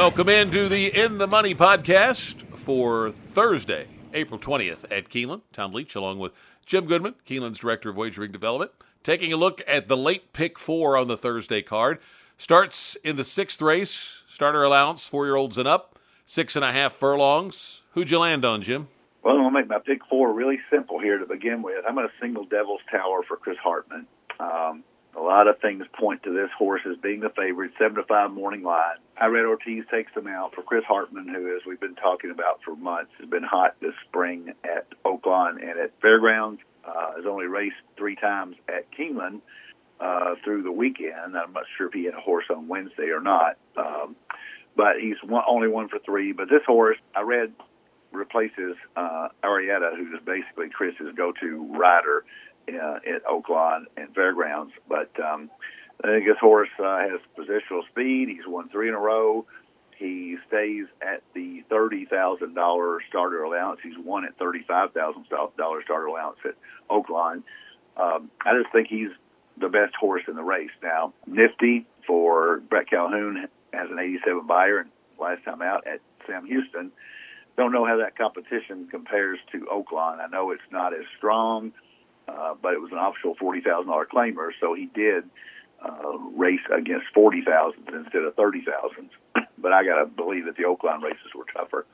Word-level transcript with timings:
Welcome 0.00 0.30
into 0.30 0.66
the 0.66 0.98
In 0.98 1.18
the 1.18 1.26
Money 1.26 1.54
podcast 1.54 2.42
for 2.56 3.10
Thursday, 3.10 3.86
April 4.14 4.40
20th 4.40 4.90
at 4.90 5.10
Keeneland. 5.10 5.42
Tom 5.52 5.74
Leach, 5.74 5.94
along 5.94 6.18
with 6.18 6.32
Jim 6.64 6.86
Goodman, 6.86 7.16
Keeneland's 7.26 7.58
Director 7.58 7.90
of 7.90 7.96
Wagering 7.96 8.32
Development, 8.32 8.70
taking 9.04 9.30
a 9.30 9.36
look 9.36 9.60
at 9.68 9.88
the 9.88 9.98
late 9.98 10.32
pick 10.32 10.58
four 10.58 10.96
on 10.96 11.08
the 11.08 11.18
Thursday 11.18 11.60
card. 11.60 11.98
Starts 12.38 12.96
in 13.04 13.16
the 13.16 13.24
sixth 13.24 13.60
race, 13.60 14.22
starter 14.26 14.64
allowance, 14.64 15.06
four 15.06 15.26
year 15.26 15.36
olds 15.36 15.58
and 15.58 15.68
up, 15.68 15.98
six 16.24 16.56
and 16.56 16.64
a 16.64 16.72
half 16.72 16.94
furlongs. 16.94 17.82
Who'd 17.92 18.10
you 18.10 18.20
land 18.20 18.42
on, 18.46 18.62
Jim? 18.62 18.88
Well, 19.22 19.34
I'm 19.34 19.42
going 19.42 19.52
to 19.52 19.60
make 19.60 19.68
my 19.68 19.80
pick 19.84 20.00
four 20.08 20.32
really 20.32 20.60
simple 20.70 20.98
here 20.98 21.18
to 21.18 21.26
begin 21.26 21.60
with. 21.60 21.84
I'm 21.86 21.94
going 21.94 22.08
to 22.08 22.14
single 22.22 22.46
Devil's 22.46 22.80
Tower 22.90 23.22
for 23.28 23.36
Chris 23.36 23.58
Hartman. 23.62 24.06
Um, 24.40 24.82
a 25.14 25.20
lot 25.20 25.46
of 25.46 25.60
things 25.60 25.84
point 25.98 26.22
to 26.22 26.32
this 26.32 26.48
horse 26.56 26.80
as 26.90 26.96
being 26.96 27.20
the 27.20 27.28
favorite, 27.28 27.72
seven 27.78 27.96
to 27.96 28.04
five 28.04 28.30
morning 28.30 28.62
line. 28.62 28.96
Irad 29.20 29.46
Ortiz 29.46 29.84
takes 29.90 30.12
them 30.14 30.26
out 30.26 30.54
for 30.54 30.62
Chris 30.62 30.84
Hartman, 30.84 31.28
who, 31.28 31.54
as 31.54 31.62
we've 31.66 31.80
been 31.80 31.94
talking 31.94 32.30
about 32.30 32.60
for 32.64 32.74
months, 32.74 33.10
has 33.20 33.28
been 33.28 33.42
hot 33.42 33.76
this 33.80 33.92
spring 34.08 34.54
at 34.64 34.86
Oaklawn 35.04 35.60
and 35.60 35.78
at 35.78 35.92
Fairgrounds. 36.00 36.60
Uh, 36.82 37.16
has 37.16 37.26
only 37.26 37.46
raced 37.46 37.76
three 37.98 38.16
times 38.16 38.56
at 38.66 38.90
Keeneland 38.90 39.42
uh, 40.00 40.34
through 40.42 40.62
the 40.62 40.72
weekend. 40.72 41.36
I'm 41.36 41.52
not 41.52 41.64
sure 41.76 41.88
if 41.88 41.92
he 41.92 42.04
had 42.04 42.14
a 42.14 42.20
horse 42.20 42.46
on 42.48 42.68
Wednesday 42.68 43.10
or 43.10 43.20
not, 43.20 43.58
um, 43.76 44.16
but 44.74 44.96
he's 44.98 45.16
one, 45.22 45.44
only 45.46 45.68
one 45.68 45.88
for 45.88 45.98
three. 45.98 46.32
But 46.32 46.48
this 46.48 46.62
horse, 46.66 46.96
Irad, 47.14 47.52
replaces 48.12 48.76
uh, 48.96 49.28
Arrieta, 49.44 49.96
who 49.96 50.14
is 50.16 50.22
basically 50.24 50.70
Chris's 50.70 51.14
go-to 51.14 51.76
rider 51.78 52.24
uh, 52.68 52.96
at 53.06 53.24
Oaklawn 53.24 53.84
and 53.96 54.14
Fairgrounds. 54.14 54.72
But 54.88 55.10
um, 55.20 55.50
I 56.02 56.06
think 56.06 56.26
this 56.26 56.38
horse 56.40 56.68
uh, 56.78 56.98
has 56.98 57.20
positional 57.36 57.86
speed. 57.90 58.28
He's 58.28 58.46
won 58.46 58.68
three 58.68 58.88
in 58.88 58.94
a 58.94 58.98
row. 58.98 59.46
He 59.98 60.38
stays 60.48 60.86
at 61.02 61.22
the 61.34 61.62
thirty 61.68 62.06
thousand 62.06 62.54
dollars 62.54 63.02
starter 63.08 63.42
allowance. 63.42 63.80
He's 63.82 63.98
won 63.98 64.24
at 64.24 64.38
thirty 64.38 64.64
five 64.66 64.92
thousand 64.92 65.26
dollars 65.58 65.84
starter 65.84 66.06
allowance 66.06 66.38
at 66.44 66.54
Oaklawn. 66.88 67.42
Um, 67.96 68.30
I 68.44 68.58
just 68.58 68.72
think 68.72 68.88
he's 68.88 69.10
the 69.58 69.68
best 69.68 69.94
horse 69.94 70.22
in 70.26 70.36
the 70.36 70.42
race. 70.42 70.70
Now, 70.82 71.12
Nifty 71.26 71.86
for 72.06 72.60
Brett 72.60 72.88
Calhoun 72.88 73.46
has 73.74 73.90
an 73.90 73.98
87 73.98 74.46
Beyer, 74.46 74.78
and 74.78 74.90
last 75.18 75.44
time 75.44 75.60
out 75.60 75.86
at 75.86 76.00
Sam 76.26 76.46
Houston. 76.46 76.92
Don't 77.58 77.72
know 77.72 77.84
how 77.84 77.98
that 77.98 78.16
competition 78.16 78.88
compares 78.90 79.38
to 79.52 79.66
Oaklawn. 79.70 80.18
I 80.18 80.28
know 80.28 80.50
it's 80.52 80.62
not 80.70 80.94
as 80.94 81.04
strong 81.18 81.72
uh, 82.30 82.54
but 82.60 82.74
it 82.74 82.80
was 82.80 82.92
an 82.92 82.98
optional 82.98 83.34
forty 83.34 83.60
thousand 83.60 83.88
dollar 83.88 84.06
claimer, 84.06 84.50
so 84.60 84.74
he 84.74 84.86
did 84.86 85.24
uh, 85.84 86.18
race 86.36 86.60
against 86.76 87.06
forty 87.14 87.42
thousands 87.42 87.88
instead 87.92 88.22
of 88.22 88.34
thirty 88.34 88.62
thousands. 88.64 89.12
but 89.58 89.72
I 89.72 89.84
got 89.84 90.00
to 90.00 90.06
believe 90.06 90.46
that 90.46 90.56
the 90.56 90.64
Oaklawn 90.64 91.02
races 91.02 91.32
were 91.34 91.46
tougher, 91.52 91.86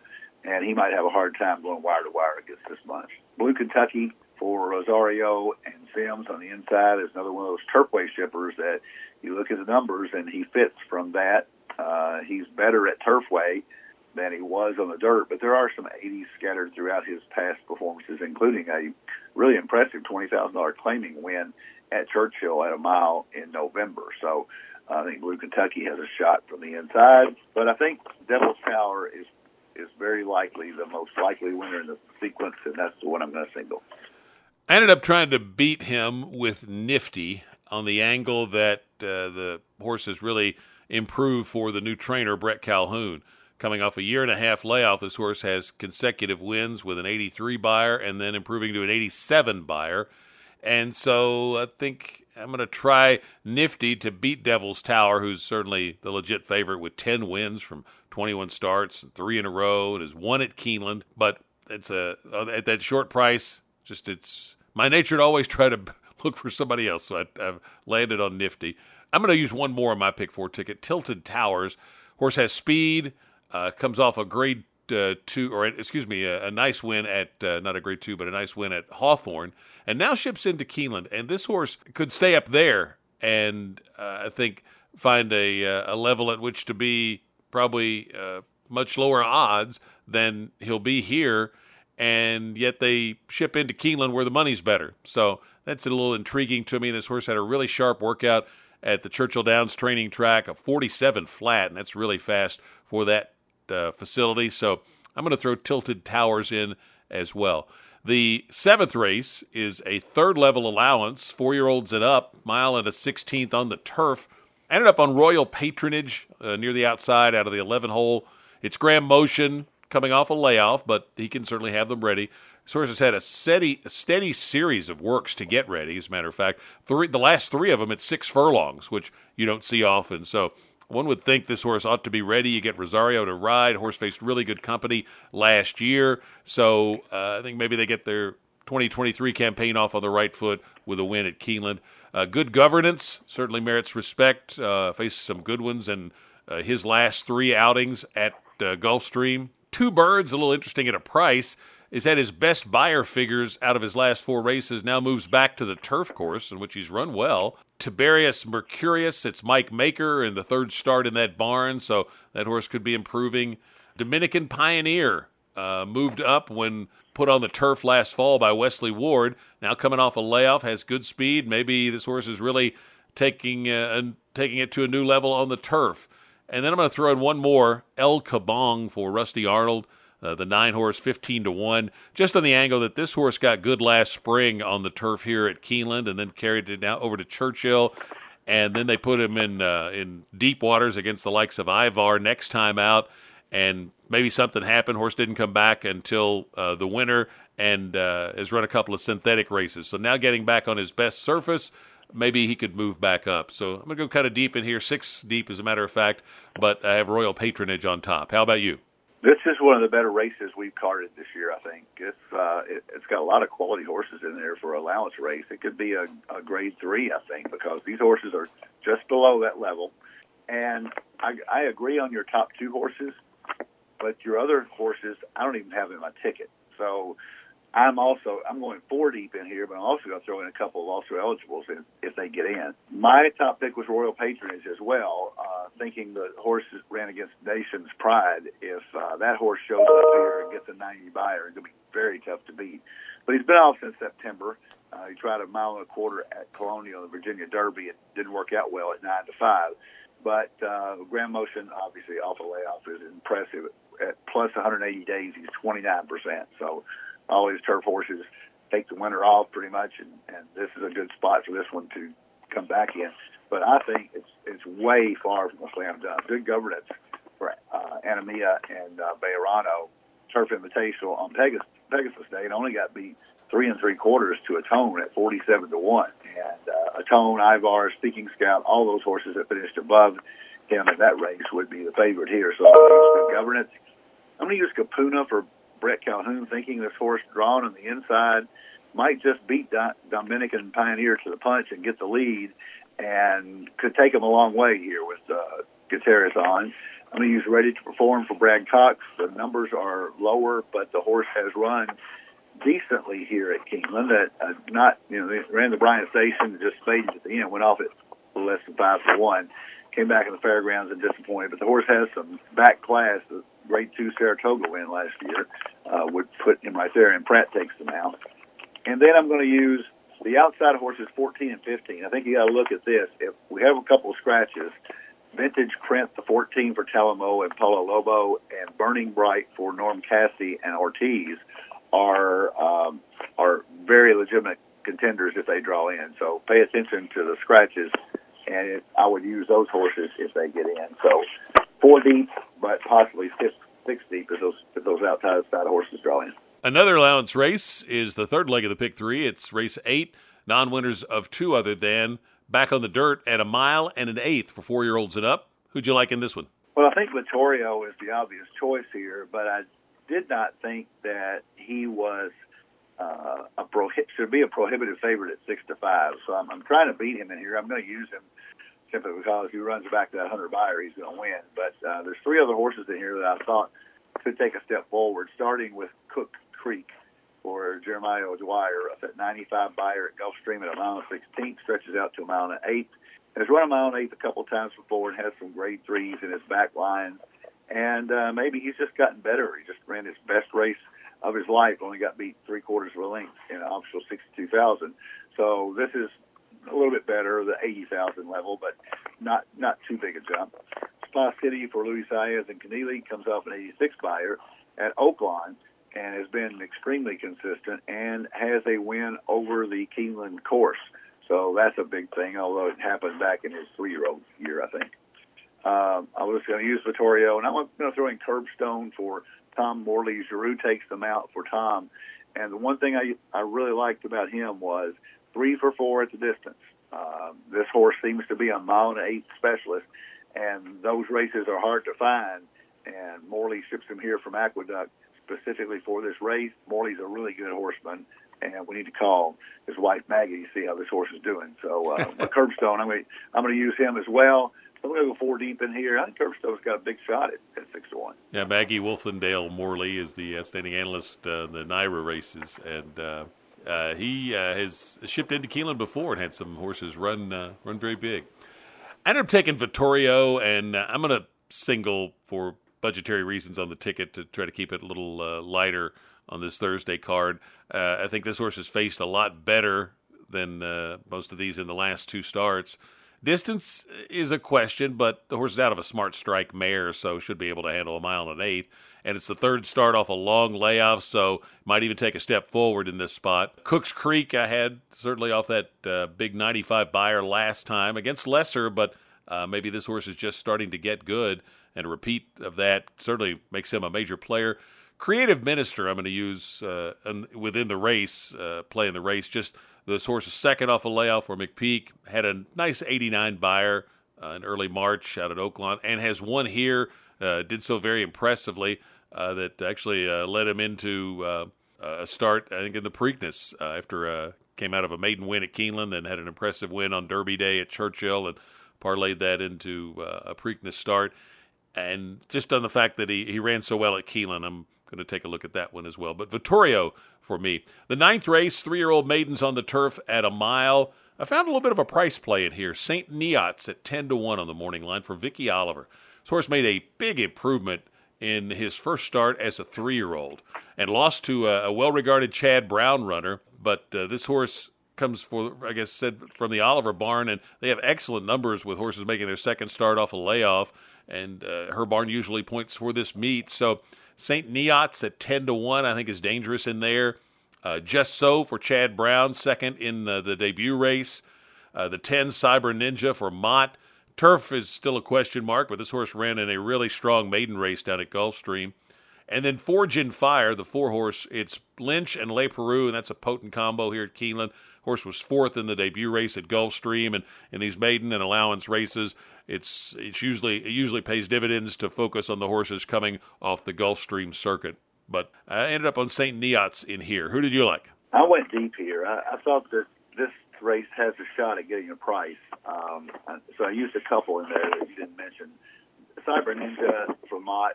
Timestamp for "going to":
33.30-33.52, 52.48-52.66, 69.22-69.40, 105.24-105.36, 176.76-176.94, 203.84-204.04, 230.08-230.24, 241.54-241.70, 282.74-282.94, 284.48-284.62, 297.12-297.28, 319.28-319.46, 367.68-367.88, 370.96-371.20, 416.46-416.66, 417.54-417.92, 442.86-443.10, 443.42-443.60, 444.90-445.08, 461.02-461.26, 495.94-496.10, 524.90-525.04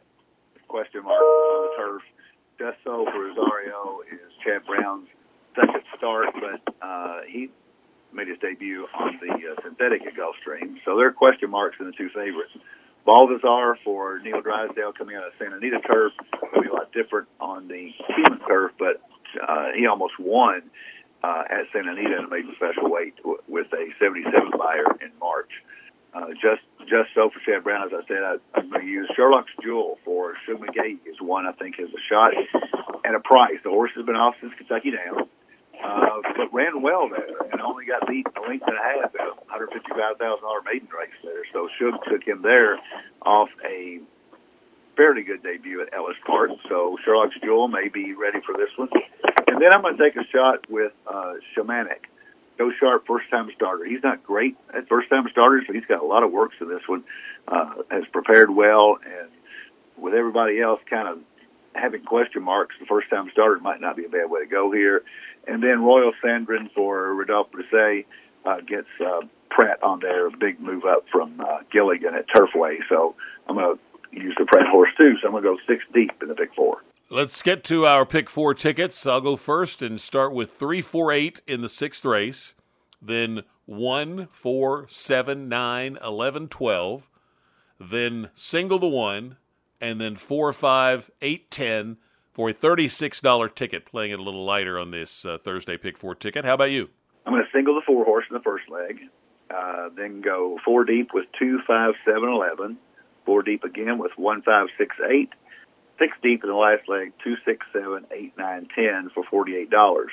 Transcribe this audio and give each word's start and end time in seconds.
question 0.67 1.03
mark 1.03 1.21
on 1.21 1.69
the 1.69 1.83
turf. 1.83 2.01
Just 2.59 2.77
for 2.83 3.05
Rosario 3.05 4.01
is 4.11 4.31
Chad 4.45 4.65
Brown's 4.65 5.07
second 5.55 5.83
start, 5.97 6.27
but 6.33 6.75
uh, 6.81 7.21
he 7.27 7.49
made 8.13 8.27
his 8.27 8.37
debut 8.39 8.87
on 8.93 9.19
the 9.21 9.33
uh, 9.33 9.61
synthetic 9.63 10.01
at 10.05 10.13
Gulfstream. 10.13 10.75
So 10.85 10.97
there 10.97 11.07
are 11.07 11.11
question 11.11 11.49
marks 11.49 11.77
in 11.79 11.85
the 11.85 11.93
two 11.93 12.09
favorites. 12.09 12.51
Balthazar 13.05 13.77
for 13.83 14.19
Neil 14.19 14.41
Drysdale 14.41 14.93
coming 14.93 15.15
out 15.15 15.23
of 15.23 15.33
Santa 15.39 15.57
Anita 15.57 15.79
turf. 15.81 16.13
It'll 16.51 16.61
be 16.61 16.69
a 16.69 16.73
lot 16.73 16.91
different 16.93 17.27
on 17.39 17.67
the 17.67 17.91
Keeneland 18.09 18.47
turf, 18.47 18.71
but 18.77 19.01
uh, 19.41 19.69
he 19.75 19.87
almost 19.87 20.13
won 20.19 20.61
uh, 21.23 21.43
at 21.49 21.69
Santa 21.73 21.91
Anita 21.91 22.17
in 22.17 22.25
a 22.25 22.29
maiden 22.29 22.53
special 22.55 22.89
weight 22.89 23.15
w- 23.17 23.41
with 23.47 23.67
a 23.73 23.85
77 23.99 24.51
Beyer 24.57 24.89
in 25.01 25.11
March. 25.19 25.51
Uh, 26.13 26.27
just 26.35 26.65
just 26.91 27.07
so 27.15 27.29
for 27.31 27.39
Chad 27.45 27.63
Brown, 27.63 27.87
as 27.87 27.93
I 27.95 28.03
said, 28.07 28.19
I, 28.19 28.35
I'm 28.53 28.69
going 28.69 28.81
to 28.81 28.87
use 28.87 29.09
Sherlock's 29.15 29.51
Jewel 29.63 29.97
for 30.03 30.33
Shug 30.45 30.59
McGaughey 30.59 30.99
is 31.07 31.21
one 31.21 31.45
I 31.47 31.53
think 31.53 31.77
has 31.79 31.87
a 31.87 32.03
shot 32.09 32.33
and 33.05 33.15
a 33.15 33.21
price. 33.21 33.63
The 33.63 33.69
horse 33.69 33.91
has 33.95 34.05
been 34.05 34.17
off 34.17 34.35
since 34.41 34.51
Kentucky 34.57 34.91
Down 34.91 35.29
uh, 35.83 36.21
but 36.37 36.53
ran 36.53 36.81
well 36.81 37.09
there 37.09 37.49
and 37.51 37.61
only 37.61 37.85
got 37.85 38.07
beat 38.07 38.27
a 38.27 38.41
length 38.47 38.65
and 38.67 38.77
a 38.77 39.01
half 39.01 39.15
at 39.15 39.27
a 39.27 39.33
$155,000 39.49 40.65
maiden 40.65 40.87
race 40.93 41.17
there. 41.23 41.43
So 41.53 41.67
Shug 41.79 41.99
took 42.09 42.23
him 42.23 42.41
there 42.41 42.77
off 43.21 43.49
a 43.65 43.99
fairly 44.95 45.23
good 45.23 45.43
debut 45.43 45.81
at 45.81 45.93
Ellis 45.93 46.17
Park. 46.25 46.51
So 46.69 46.97
Sherlock's 47.03 47.35
Jewel 47.43 47.67
may 47.67 47.87
be 47.87 48.13
ready 48.13 48.39
for 48.45 48.55
this 48.55 48.69
one. 48.75 48.89
And 49.47 49.61
then 49.61 49.73
I'm 49.73 49.81
going 49.81 49.97
to 49.97 50.03
take 50.03 50.15
a 50.15 50.25
shot 50.31 50.69
with 50.69 50.93
uh, 51.07 51.33
Shamanic. 51.55 52.07
Joe 52.57 52.71
Sharp, 52.79 53.07
first 53.07 53.29
time 53.31 53.49
starter. 53.55 53.85
He's 53.85 54.03
not 54.03 54.23
great 54.23 54.55
at 54.73 54.87
first 54.87 55.09
time 55.09 55.27
starters, 55.31 55.63
but 55.65 55.75
he's 55.75 55.85
got 55.85 56.01
a 56.01 56.05
lot 56.05 56.23
of 56.23 56.31
works 56.31 56.55
in 56.61 56.69
this 56.69 56.81
one. 56.87 57.03
Uh, 57.47 57.73
has 57.89 58.03
prepared 58.11 58.51
well, 58.51 58.97
and 59.03 59.29
with 59.97 60.13
everybody 60.13 60.61
else 60.61 60.79
kind 60.87 61.07
of 61.07 61.19
having 61.73 62.03
question 62.03 62.43
marks, 62.43 62.75
the 62.79 62.85
first 62.85 63.09
time 63.09 63.29
starter 63.31 63.59
might 63.59 63.81
not 63.81 63.95
be 63.95 64.05
a 64.05 64.09
bad 64.09 64.29
way 64.29 64.41
to 64.41 64.45
go 64.45 64.71
here. 64.71 65.01
And 65.47 65.63
then 65.63 65.81
Royal 65.81 66.11
Sandrin 66.23 66.71
for 66.75 67.15
Rodolphe 67.15 67.49
Brisset 67.51 68.05
uh, 68.45 68.61
gets 68.61 68.87
uh, 69.03 69.21
Pratt 69.49 69.81
on 69.81 69.99
there, 69.99 70.27
a 70.27 70.31
big 70.31 70.59
move 70.59 70.85
up 70.85 71.05
from 71.11 71.41
uh, 71.41 71.59
Gilligan 71.71 72.13
at 72.13 72.27
Turfway. 72.29 72.77
So 72.89 73.15
I'm 73.47 73.55
going 73.55 73.75
to 73.75 73.81
use 74.11 74.35
the 74.37 74.45
Pratt 74.45 74.67
horse 74.67 74.89
too. 74.97 75.15
So 75.21 75.27
I'm 75.27 75.31
going 75.33 75.43
to 75.43 75.49
go 75.49 75.57
six 75.67 75.83
deep 75.93 76.11
in 76.21 76.27
the 76.27 76.35
pick 76.35 76.53
four. 76.55 76.83
Let's 77.09 77.41
get 77.41 77.63
to 77.65 77.85
our 77.85 78.05
pick 78.05 78.29
four 78.29 78.53
tickets. 78.53 79.05
I'll 79.05 79.21
go 79.21 79.35
first 79.35 79.81
and 79.81 79.99
start 79.99 80.33
with 80.33 80.51
three, 80.51 80.81
four, 80.81 81.11
eight 81.11 81.41
in 81.45 81.61
the 81.61 81.69
sixth 81.69 82.05
race, 82.05 82.55
then 83.01 83.41
one, 83.65 84.27
four, 84.31 84.85
seven, 84.87 85.49
nine, 85.49 85.97
eleven, 86.03 86.47
twelve, 86.47 87.09
then 87.79 88.29
single 88.33 88.79
the 88.79 88.87
one, 88.87 89.37
and 89.81 89.99
then 89.99 90.15
four, 90.15 90.53
five, 90.53 91.11
eight, 91.21 91.51
ten 91.51 91.97
for 92.31 92.49
a 92.49 92.53
$36 92.53 93.55
ticket, 93.55 93.85
playing 93.85 94.11
it 94.11 94.19
a 94.19 94.23
little 94.23 94.45
lighter 94.45 94.79
on 94.79 94.91
this 94.91 95.25
uh, 95.25 95.37
Thursday 95.37 95.77
Pick 95.77 95.97
4 95.97 96.15
ticket. 96.15 96.45
How 96.45 96.53
about 96.53 96.71
you? 96.71 96.89
I'm 97.25 97.33
going 97.33 97.43
to 97.43 97.49
single 97.53 97.75
the 97.75 97.81
four 97.85 98.05
horse 98.05 98.25
in 98.29 98.33
the 98.33 98.43
first 98.43 98.69
leg, 98.69 98.99
uh, 99.55 99.89
then 99.95 100.21
go 100.21 100.57
four 100.65 100.85
deep 100.85 101.09
with 101.13 101.25
two, 101.37 101.59
five, 101.67 101.93
seven, 102.05 102.29
eleven, 102.29 102.77
four 103.25 103.43
deep 103.43 103.63
again 103.63 103.97
with 103.97 104.11
one, 104.15 104.41
five, 104.41 104.67
six, 104.77 104.95
eight, 105.09 105.29
six 105.99 106.13
deep 106.23 106.43
in 106.43 106.49
the 106.49 106.55
last 106.55 106.87
leg, 106.87 107.13
two, 107.23 107.35
six, 107.45 107.65
seven, 107.73 108.05
eight, 108.11 108.33
nine, 108.37 108.67
ten 108.75 109.09
for 109.13 109.23
$48. 109.45 109.69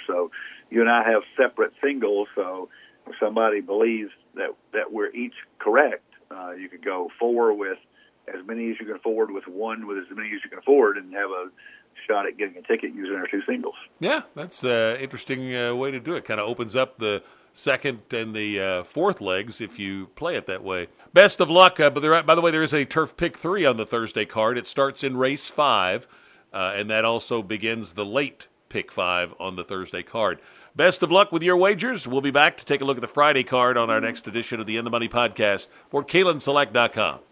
So 0.07 0.31
you 0.71 0.81
and 0.81 0.91
I 0.91 1.09
have 1.11 1.23
separate 1.37 1.73
singles. 1.83 2.29
So 2.35 2.69
if 3.07 3.15
somebody 3.21 3.61
believes 3.61 4.11
that, 4.35 4.51
that 4.73 4.93
we're 4.93 5.11
each 5.11 5.35
correct, 5.59 6.05
uh, 6.31 6.53
you 6.53 6.69
could 6.69 6.85
go 6.85 7.11
four 7.19 7.55
with 7.55 7.79
as 8.29 8.47
many 8.47 8.71
as 8.71 8.77
you 8.79 8.87
can 8.87 8.97
afford 8.97 9.31
with 9.31 9.47
one 9.47 9.87
with 9.87 9.99
as 9.99 10.05
many 10.15 10.29
as 10.29 10.41
you 10.45 10.51
can 10.51 10.59
afford 10.59 10.99
and 10.99 11.13
have 11.15 11.31
a 11.31 11.47
shot 12.07 12.27
at 12.27 12.37
getting 12.37 12.57
a 12.57 12.63
ticket 12.63 12.95
using 12.95 13.17
our 13.17 13.27
two 13.27 13.43
singles. 13.47 13.75
Yeah, 13.99 14.23
that's 14.35 14.63
an 14.63 14.71
uh, 14.71 14.97
interesting 15.01 15.55
uh, 15.55 15.75
way 15.75 15.91
to 15.91 16.01
do 16.01 16.15
it. 16.15 16.25
Kind 16.25 16.41
of 16.41 16.49
opens 16.49 16.77
up 16.77 16.99
the 16.99 17.23
second 17.53 18.05
and 18.13 18.35
the 18.35 18.61
uh, 18.61 18.85
fourth 18.85 19.21
legs 19.21 19.61
if 19.61 19.79
you 19.79 20.09
play 20.15 20.37
it 20.37 20.47
that 20.47 20.63
way. 20.63 20.89
Best 21.19 21.41
of 21.41 21.51
luck. 21.51 21.81
Uh, 21.81 21.91
but 21.91 21.99
there, 21.99 22.23
by 22.23 22.37
the 22.37 22.41
way, 22.41 22.53
there 22.53 22.63
is 22.63 22.73
a 22.73 22.85
turf 22.85 23.17
pick 23.17 23.37
three 23.37 23.65
on 23.65 23.77
the 23.77 23.85
Thursday 23.85 24.25
card. 24.25 24.57
It 24.57 24.69
starts 24.69 25.03
in 25.03 25.17
race 25.17 25.51
five, 25.51 26.07
uh, 26.53 26.75
and 26.77 26.89
that 26.91 27.05
also 27.05 27.43
begins 27.43 27.95
the 27.95 28.05
late 28.05 28.47
pick 28.69 28.93
five 28.93 29.35
on 29.41 29.57
the 29.57 29.65
Thursday 29.65 30.05
card. 30.05 30.39
Best 30.77 31.03
of 31.03 31.11
luck 31.11 31.33
with 31.33 31.43
your 31.43 31.57
wagers. 31.57 32.07
We'll 32.07 32.21
be 32.21 32.31
back 32.31 32.57
to 32.59 32.65
take 32.65 32.83
a 32.83 32.85
look 32.85 32.99
at 32.99 33.01
the 33.01 33.09
Friday 33.09 33.43
card 33.43 33.77
on 33.77 33.91
our 33.91 34.01
next 34.01 34.29
edition 34.29 34.61
of 34.61 34.67
the 34.67 34.77
In 34.77 34.85
the 34.85 34.93
Money 34.93 35.09
podcast 35.09 35.67
for 35.91 36.05
KeenelandSelect.com. 36.05 37.28